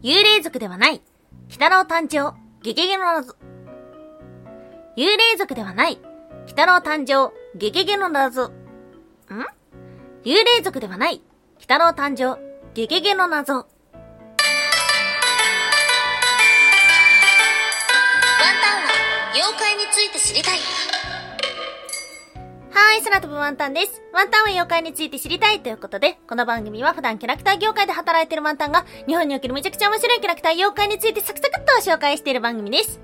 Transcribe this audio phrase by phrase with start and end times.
[0.00, 1.02] 幽霊族ではない。
[1.46, 3.34] 鬼太郎誕生、ゲゲゲの謎。
[4.96, 5.98] 幽霊族ではない。
[6.42, 8.44] 鬼太郎誕生、ゲゲゲの謎。
[8.44, 8.52] ん？
[10.24, 11.20] 幽霊族ではない。
[11.56, 12.38] 鬼太郎誕生、
[12.74, 13.54] ゲゲゲの謎。
[13.54, 13.98] ワンタ
[18.78, 18.92] ンは
[19.34, 20.58] 妖怪について知りたい。
[22.80, 24.02] はい、空飛ぶワンタンです。
[24.12, 33.00] ワンタンは妖怪について知りたいということで、この番組は普段キャラクター業界で働いてるワンタンが、日本におけるめちゃくちゃ面白いキャラクター妖怪についてサクサクっと紹介している番組です。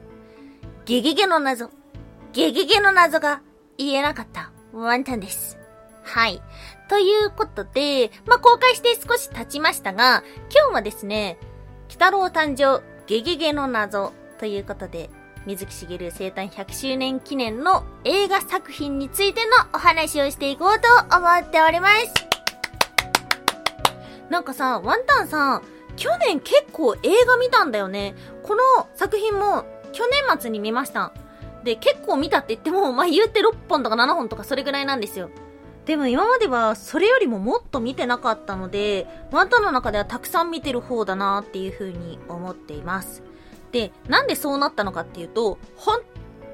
[0.84, 1.70] ゲゲゲの謎。
[2.32, 3.42] ゲゲゲの謎が
[3.76, 5.58] 言えなかったワンタンです。
[6.04, 6.41] はい。
[6.88, 11.36] ということで、まあ、公開して少し経ちましたが、今日はですね、
[11.86, 15.10] 鬼太郎誕生ゲゲゲの謎ということで、
[15.46, 22.34] 水木しげる生誕100周年記念の映画作品についてのお話をしていこうと思っております。
[24.30, 25.62] なんかさ、ワンタンさん、
[25.96, 28.14] 去年結構映画見たんだよね。
[28.42, 28.62] この
[28.94, 31.12] 作品も去年末に見ました。
[31.62, 35.30] で、結構見たって言っても、まあ、言って6本とか7本とかそれぐらいなんですよ。
[35.84, 43.22] でも今まではそれよりももっと見てなかったので、ワンタンの中ではたくさん見てる方だなっていう風に思っています。
[43.75, 45.98] で、なんでそうなったのかっていうと、本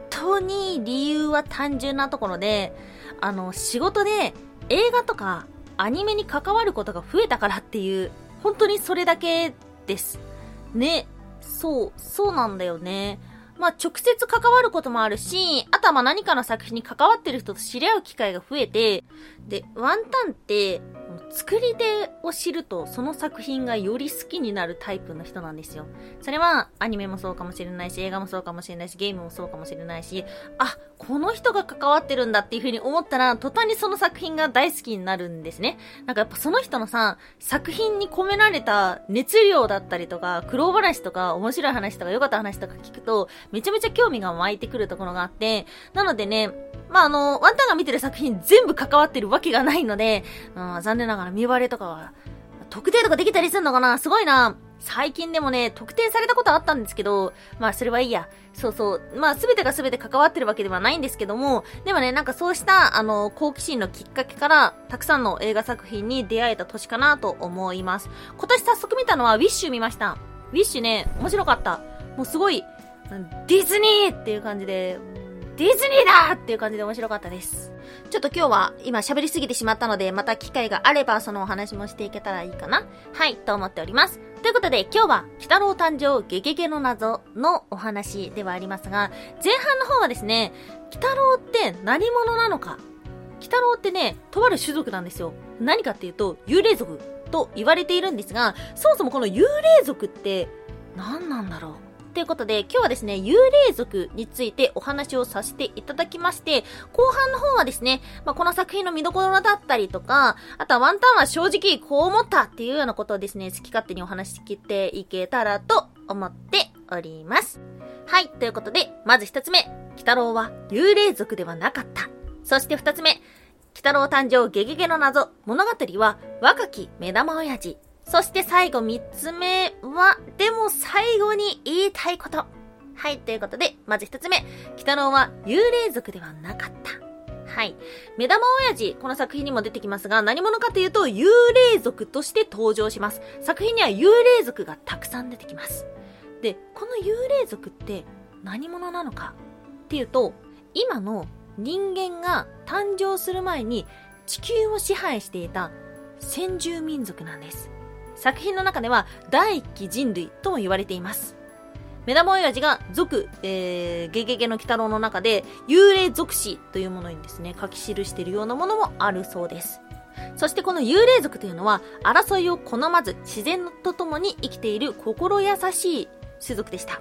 [0.09, 2.75] 当に理由は単純なところで、
[3.21, 4.33] あの、仕事で
[4.71, 5.45] 映画とか
[5.77, 8.11] アニメに関わることが増えたからっていう、
[8.43, 9.53] 本当にそれだけ
[9.87, 10.19] です。
[10.75, 11.07] ね。
[11.43, 13.21] そう、そうなんだよね。
[13.59, 19.05] まあ、直接関わることもあるし、あとはま何かの作品に関わってる人と知り合う機会が増えて、
[19.47, 20.81] で、ワンタンって、
[21.31, 25.87] 作り手を知るとその作品がより好きになるタイプの人なんですよ。
[26.20, 30.25] それはアニメもそうかもしれないし、映画もそうかもしれないし、ゲームもそうかもしれないし、
[30.59, 35.78] あ、この人が関わってるんだっていう風に思ったら、途端にその作品が大好きになるんですね。
[36.06, 46.50] なんかやっぱその人のさ、作品に込められた熱量だったりとか、苦労話とか、面白い話とか、良かった話とか聞くと、めちゃめちゃ興味が湧いてくるところがあって、なのでね、
[46.91, 50.25] まあ、あの、ワンタンが見てる作品全部関わってるわけがないので、
[50.55, 52.12] うん、残念ながら見割れとかは、
[52.69, 53.99] 特定とかできたりするのかな？
[53.99, 54.56] すごいな。
[54.78, 58.29] 最近でもね、特定されたことあったんですけど、まあそれはいいや。
[58.55, 59.03] そうそう。
[59.17, 68.09] まあすべてがすべて関わってるわけではないんですけども、でもね、なんかそうした、あの、好奇心のきっかけから、たくさんの映画作品に出会えた年かなと思います。
[68.39, 70.17] 今年早速見たのは、ウィッシュ見ました。
[70.53, 71.81] ウィッシュね、面白かった。
[72.17, 72.65] もうすごい、
[73.49, 74.99] ディズニーっていう感じで、
[75.60, 77.71] ディズニーだっていう感じで面白かったです。
[78.09, 84.20] ちょっと今日は今喋りすぎてしまったので、また機会があればそのお話もしていけたらいいかなはい、と思っております。
[84.41, 89.10] ということで今日は、鬼太郎誕生ゲゲゲの謎のお話ではありますが、
[89.44, 90.54] 前半の方はですね、
[90.94, 92.78] 鬼太郎って何者なのか
[93.37, 95.34] 鬼太郎ってね、とある種族なんですよ。
[95.60, 96.99] 何かっていうと、幽霊族
[97.31, 100.49] と言われているんですが、そもそもこの幽霊族って
[100.97, 103.34] 何なんだろうということで、今日はですね、幽
[103.69, 117.60] 霊族についてお話をさせていただきまして、後半の方はですね、まあ、この作品の見どころだったりとか、あとはワンタンは正直こう思ったっていうようなことをですね、好き勝手にお話ししていけたらと思っております。
[118.06, 119.60] はい、ということで、まず一つ目、
[119.93, 122.09] 鬼太郎は幽霊族ではなかった。
[122.43, 123.20] そして二つ目、鬼
[123.76, 127.78] 太郎誕生ゲゲゲの謎、物語は若き目玉親父。
[128.05, 132.44] そして最後三つ目は、でも最後に言いたいこと。
[132.94, 137.11] はい、ということで、まず一つ目、鬼太郎は幽霊族ではなかった。
[137.55, 137.75] はい。
[138.16, 141.27] 目玉親父、この作品にも出てきますが、何者かというと、幽
[141.72, 143.21] 霊族として登場します。
[143.43, 145.87] 作品には幽霊族がたくさん出てきます。
[146.43, 148.05] で、この幽霊族って
[148.44, 149.34] 何者なのか
[149.84, 150.32] っていうと、
[150.75, 151.27] 今の
[151.59, 153.87] 人間が誕生する前に
[154.27, 155.71] 地球を支配していた
[156.19, 157.71] 先住民族なんです。
[158.20, 161.36] 作品の中では第一期人類とも言われています。
[162.06, 169.81] 目玉親父が族、えー、ゲゲゲの鬼太郎の中で幽霊族史というものにですね、書き記しているようなものもあるそうです。
[170.36, 176.08] そしてこの幽霊族というのは争いを好まず自然と共に生きている心優しい
[176.44, 177.00] 種族でした。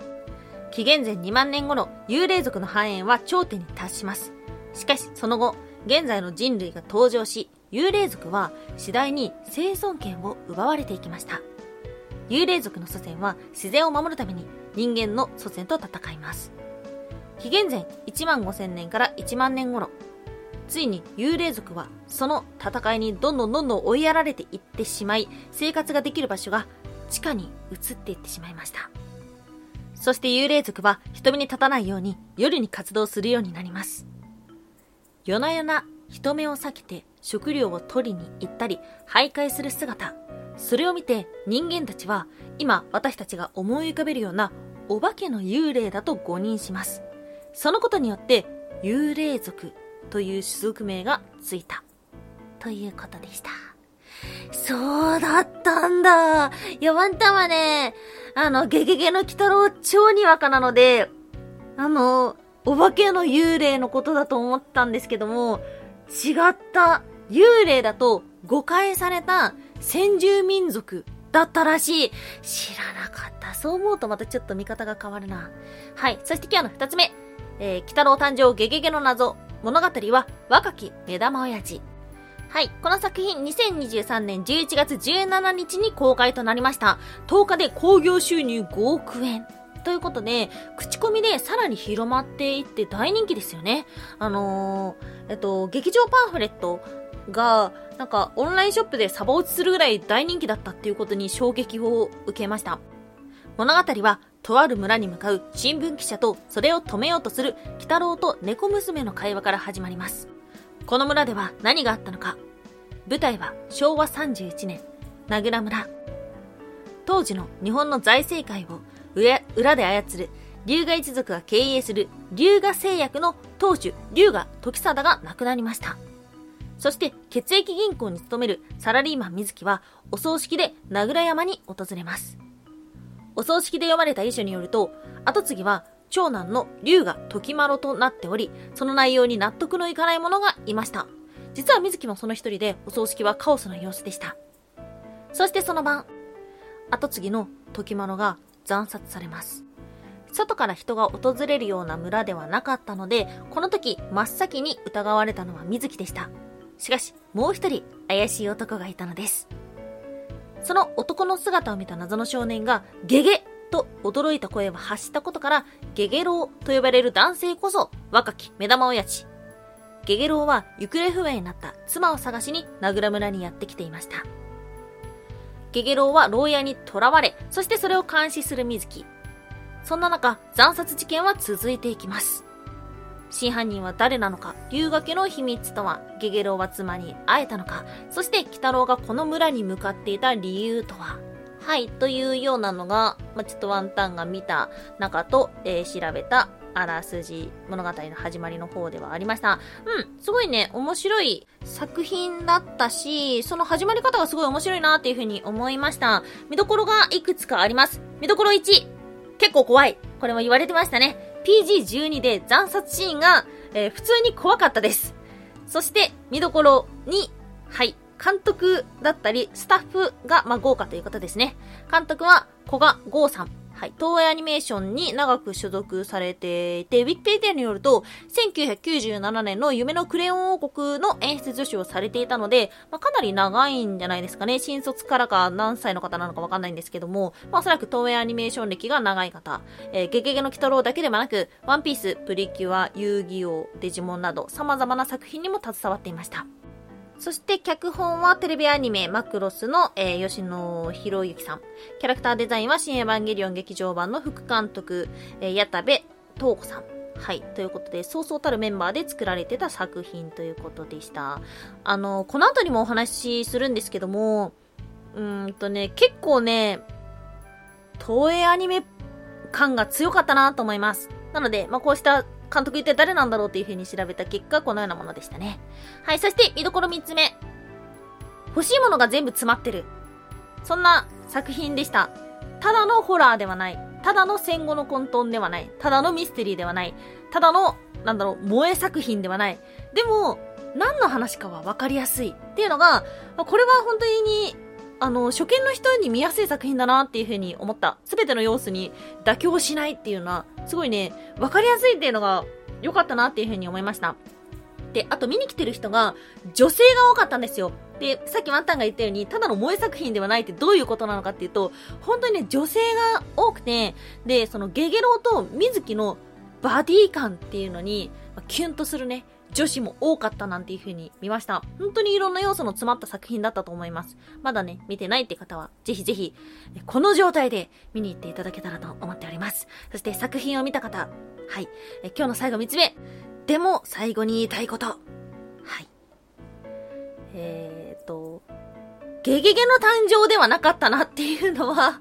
[0.72, 4.32] 紀元前2万年頃、幽霊族の繁栄は頂点に達します。
[4.74, 5.56] しかしその後、
[5.86, 11.42] 現在の人類が登場し、幽霊族は次第に生存権を奪われていきました。
[12.30, 14.46] 幽霊族の祖先は自然を守るために
[14.76, 16.52] 人間の祖先と戦います。
[17.40, 19.90] 紀元前1万5000年から1万年頃、
[20.68, 26.68] ついに幽霊族はその戦いにどんどんどんどん追いやられていってしまい、生活ができる場所が
[27.10, 28.90] 地下に移っていってしまいました。
[29.96, 34.06] そして幽霊族は人目に立たないように夜に活動するようになります。
[35.26, 40.14] 夜な夜な人目を避けて食料を取りに行ったり、徘徊する姿、
[40.58, 42.28] それを見て人間たちは
[42.58, 44.52] 今私たちが思い浮かべるような
[44.90, 47.02] お化けの幽霊だと誤認します。
[47.54, 48.46] そのことによって
[48.84, 49.74] 幽霊族
[50.10, 51.84] という種族名がついた。
[52.60, 53.50] ということでした。
[54.52, 56.48] そうだったんだ。
[56.48, 56.52] い
[56.82, 57.94] や、ワンタンはね、
[58.36, 61.10] あの、ゲゲゲの鬼太郎超にわかなので、
[61.78, 65.62] あの、お化けの幽霊のことだと思ったんですけども、
[66.10, 67.04] 違った。
[67.30, 72.12] 幽霊だと誤解された先住民族だったらしい。
[72.42, 73.54] 知らなかった。
[73.54, 75.52] そう思うとまたちょっと見方が変わるな。
[75.96, 76.20] はい。
[76.24, 77.12] そして今日の二つ目。
[77.60, 79.36] えー、鬼太郎誕生ゲゲゲの謎。
[79.64, 81.82] 物語は若き目玉親父。
[82.50, 82.72] はい。
[82.82, 86.98] この作品2023年11月17日に公開となりました。
[87.28, 89.46] 10日で興行収入5億円。
[89.84, 93.86] ということで、口コミでさらに広まっていって大人気ですよね。
[94.18, 96.82] あのー、えっと、劇場パンフレット
[97.32, 102.80] が、なんかオンラインショップでサバ落ちするぐらい大人気だったっていうことに衝撃を受けました。
[103.58, 110.28] 物語は、とある村に向かう新聞記者とそれを止めようとする鬼太郎と猫娘の会話から始まります。
[110.86, 112.38] この村では何があったのか
[113.08, 114.82] 舞台は昭和31年、
[115.28, 115.88] 名倉村。
[117.06, 118.82] 当時の日本の財政界を
[119.16, 120.30] 裏裏で操る
[120.66, 125.98] 龍河一族が経営する龍河製薬の当主龍河時貞が亡くなりました。
[126.78, 132.38] そして血液銀行に勤めるサラリーマン水木はお葬式で名倉山に訪れます。
[133.36, 134.92] お葬式で読まれた遺書によると、
[135.26, 141.08] 後継ぎは長男の龍が時丸となっており、その内容に納得のいかない者がいました。
[141.54, 144.36] 実は水木もその一人で、お葬式はカオスな様子でした。
[145.34, 146.06] そしてその晩、
[146.90, 149.66] 後継ぎの時丸が惨殺されます。
[150.32, 156.30] 外から人が訪れるような村ではなかったので、この時真っ先に疑われたのは水木でした。
[156.78, 159.48] しかし、もう一人怪しい男がいたのです。
[160.64, 165.66] その男の姿を見た謎の少年が、ゲゲと驚いた声を発したことから、
[165.96, 169.26] ゲゲロウと呼ばれる男性こそ若き目玉親父。
[170.06, 174.39] ゲゲロウは行方不明になった妻を探しに名倉村にやってきていました。
[175.72, 179.06] ゲゲロウは牢屋に囚われ、そしてそれを監視する水木。
[179.84, 182.46] そんな中、惨殺事件は続いていきます。
[183.30, 191.20] 真犯人は誰なのか、龍河家の秘密とは、ゲゲロウは妻に会えたのか、そして鬼太郎がこの村に向かっていた理由とは。
[191.62, 199.60] はい、というようなのが、まあ、ちょっとワンタンが見た中と、えー調べたあらすじ物語の始まりの方ではありました。
[199.86, 206.24] うん、すごいね、面白い作品だったし、その始まり方がすごい面白いなっていうふうに思いました。
[206.50, 208.02] 見どころがいくつかあります。
[208.22, 208.60] 見どころ1、
[209.38, 209.98] 結構怖い。
[210.20, 211.18] これも言われてましたね。
[211.46, 215.16] PG12 で惨殺シーンが、えー普通に怖かったです。
[215.68, 217.30] そして、見どころ2、
[217.70, 217.96] はい。
[218.22, 221.56] 監督だったり、スタッフが、まあ、豪華ということですね。
[221.90, 223.59] 監督は、古賀剛さん。
[223.80, 223.94] はい。
[223.98, 228.04] 東映アニメーションに長く所属されていて、ウィキペディアによると、
[228.52, 234.60] 1997年の夢のクレヨン王国の演出助手をされていたので、まあ、かなり長いんじゃないですかね。
[234.60, 239.62] 新卒からか何歳の方なのかわかんないんですけども、まあ、おそらく東映アニメーション歴が長い方。
[239.94, 246.46] えーゲゲゲの鬼太郎だけではなく、ワンピース、プリキュア、遊戯王、デジモンなど、様々な作品にも携わっていました。
[247.20, 251.62] そして脚本はテレビアニメマクロスの、えー吉野博之さん。
[252.00, 255.10] キャラクターデザインは新エヴァンゲリオン劇場版の副監督、
[255.42, 255.92] えー矢田部
[256.38, 256.84] 東子さん。
[257.18, 257.42] はい。
[257.42, 261.42] ということで、そうそうたるメンバーで作られてた作品ということでした。
[261.84, 264.54] あの、この後にもお話しするんですけども、
[265.14, 266.80] うんとね、結構ね、
[268.00, 268.86] 東映アニメ
[269.52, 271.10] 感が強かったなと思います。
[271.34, 275.60] なので、まあ、こうした監督一体誰なんだろうっていう風に調べた結果、このようなものでしたね。
[276.04, 277.36] はい、そして見どころ3つ目。
[278.48, 279.86] 欲しいものが全部詰まってる。
[280.64, 282.10] そんな作品でした。
[282.60, 283.80] ただのホラーではない。
[284.04, 285.70] ただの戦後の混沌ではない。
[285.80, 286.94] ただのミステリーではない。
[287.32, 289.60] ただの、なんだろう、萌え作品ではない。
[289.94, 290.40] でも、
[290.76, 292.30] 何の話かは分かりやすい。
[292.30, 293.04] っていうのが、
[293.38, 294.56] これは本当に、
[295.00, 297.98] あの、初見の人に見やすい作品だなっていう風に思った。
[298.06, 298.92] すべての要素に
[299.24, 302.44] 妥協しないっていうのは、すごいね、分かりやすいっていうのが
[302.82, 304.16] 良かったなっていう風に思いました。
[304.94, 306.16] で、あと見に来てる人が
[306.54, 307.72] 女性が多かったんですよ。
[308.00, 312.80] で、さっきワンタンが言ったように、ただの萌え作品ではないってどういうことなのかっていうと、本当にね、女性
[313.14, 316.18] が多くて、で、そのゲゲロウと水木の
[316.62, 321.64] バディ感っていうのに、まあキュンとするね、女子も多かったなんていう風に見ました。
[321.80, 324.18] 本当にいろんな要素の詰まった作品だったと思います。
[324.42, 326.36] まだね、見てないって方は、ぜひぜひ、
[326.86, 329.68] この状態で見に行っていただけたらと思っております。
[329.92, 331.10] そして作品を見た方、
[331.50, 331.68] はい、
[332.04, 332.96] え今日の最後3つ目。
[333.48, 334.86] でも、最後に言いたいこと。
[334.86, 335.90] はい。
[337.34, 338.42] えーと、
[339.24, 342.00] ゲゲゲの誕生ではなかったなっていうのは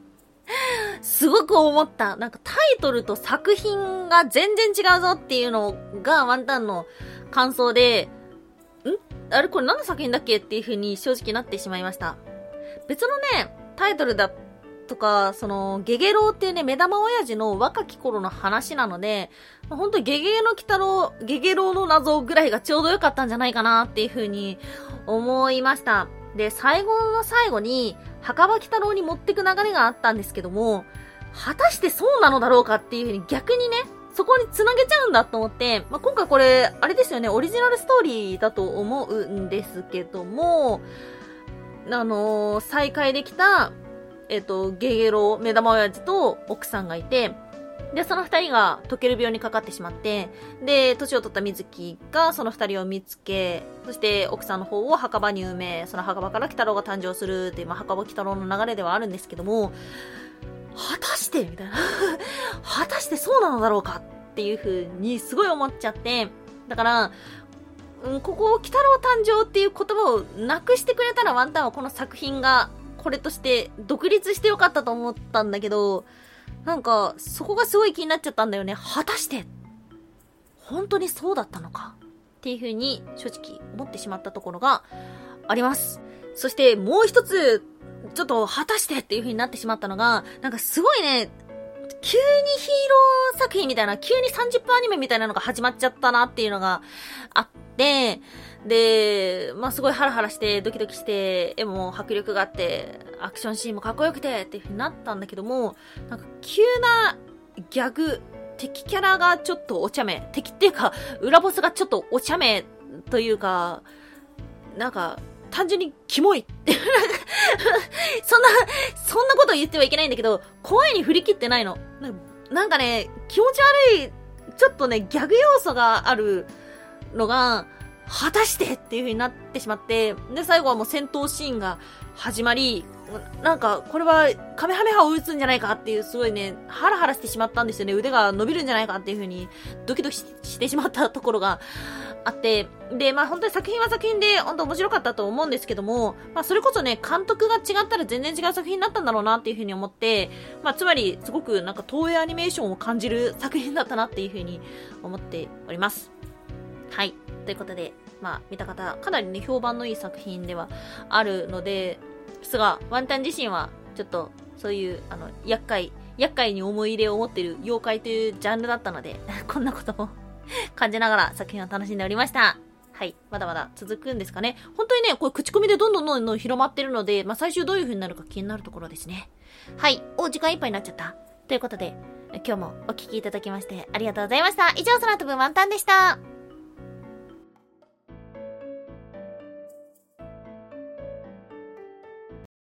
[1.02, 2.17] すごく思った。
[2.17, 6.87] なんかタイトルと作品が全然違うぞっていうのがワンタンの
[7.30, 8.08] 感想で、
[8.85, 9.35] ん？
[9.35, 12.16] あれこれ何の作品だっけっていう風に正直なってしまいました。
[12.88, 14.30] 別のね、タイトルだ
[14.87, 19.30] とか、その、ゲゲロウっていうね、目玉親父の若き頃の話なので、
[19.68, 24.58] 本当にゲゲゲの鬼太郎、ゲゲロウの謎ぐらいがちょうど良かったんじゃないかなっていう風に
[25.06, 26.08] 思いました。
[26.37, 30.85] で、最後の最後に、墓場鬼太郎に持ってく流れがあったんですけども、
[31.35, 33.76] 果たしてそうなのだろうかっていう風に逆にね、
[34.19, 40.81] そこに繋げちゃうんだと思って、まあ、今回これ、あれですよね、オリジナルストーリーだと思うんですけども、
[41.89, 43.71] あのー、再会できた、
[44.29, 47.31] えっ、と、ゲゲロ目玉親父と奥さんがいて、
[47.95, 50.31] で、その二人が溶ける病にかかってしまって、
[50.65, 59.71] で、年を取った水木がその二人を見つけ、そして奥さんの方を墓場に埋め、その墓場から鬼太郎が誕生するっていう、まあ、墓場鬼太郎の流れではあるんですけども、
[60.78, 61.73] 果たしてみたいな。
[62.62, 66.28] 果たしてそうなのだろうかっていう風にすごい思っちゃって、
[66.68, 67.11] だから、
[68.04, 76.04] うん、ここ、鬼太郎誕生っていう言葉をなくしてくれたらワンタンはこの作品がこれとして独立してよかったと思ったんだけど、
[76.64, 78.76] なんか、そこがすごい気になっちゃったんだよね。
[78.76, 79.47] 果たして、
[80.56, 81.94] 本当にそうだったのか
[82.38, 84.85] っていう風に正直思ってしまったところが
[85.49, 86.00] あります。
[86.35, 87.64] そしてもう一つ、
[88.14, 91.31] ちょっと果たしてっていう風になってしまったのが、なんかすごいね、
[92.00, 92.23] 急に
[92.59, 92.71] ヒー
[93.33, 96.83] ロー作品みたいな、急に30分アニメみたいなのが始まっちゃったなっていうのが
[97.35, 98.21] あって、
[98.67, 105.76] で、まあ、すごいハラハラして、ドキドキして、絵も迫力があって、アクションシーンもかっこよくて、っていう風になったんだけども、
[106.09, 107.17] なんか急な
[107.71, 108.21] ギャグ、
[108.57, 112.64] 敵キャラがちょっとお茶目、敵っていうか、裏ボスがちょっとお茶目
[113.11, 113.83] というか、
[114.76, 115.19] なんか、
[115.50, 116.47] 単純にキモい
[118.25, 118.49] そんな、
[119.07, 121.76] そんなこと言ってはいけないんだけど、声に振り切ってないの。
[122.50, 123.61] なんかね、気持ち
[123.97, 124.12] 悪い、
[124.57, 126.47] ちょっとね、ギャグ要素がある
[127.14, 127.67] のが、
[128.09, 131.78] 果たしてっていう風になってしまって、で、最後はもう戦闘シーンが
[132.14, 132.85] 始まり、
[133.43, 137.93] なんか、これは、カメハメハを打つんじゃないかっていう、すごいね、ハラハラしてしまったんですよね。
[137.93, 139.49] 腕が伸びるんじゃないかっていう風に、
[139.87, 141.61] ドキドキしてしまったところが
[142.28, 150.30] あって、で、まあ本当に作品は作品で、本当面白かったと思うんですけども、まあそれこそね、監督が違ったら全然違う作品になったんだろうなっていう風に思って、
[150.62, 154.61] まあつまり、すごくなんか東映アニメーションを感じる作品だったなっていう風に
[155.02, 156.11] 思っております。
[156.90, 157.14] はい。
[157.47, 160.68] ということで、まあ、見た方、かなりね、評判のいい作品では
[161.08, 161.99] あるので、
[162.40, 169.18] ですが、ワンタン自身は、ちょっと、そういう、あの、厄介、厄介に思い入れを持ってる妖怪というジャンルだったので、
[169.49, 170.08] こんなことも
[170.78, 172.56] 感じながら作品を楽しんでおりました。
[172.92, 173.16] はい。
[173.30, 174.56] まだまだ続くんですかね。
[174.76, 179.28] 本当にね、これ口コミでどんどんどんどん広まってるので、まあ最終どういう風になるか気になるところですね。
[179.76, 180.02] はい。
[180.16, 181.16] お、時間いっぱいになっちゃった。
[181.49, 181.97] ということで、
[182.47, 184.70] 今日もお聴きいただきましてありがとうございました。
[184.76, 186.38] 以上、空飛ぶワンタンでした。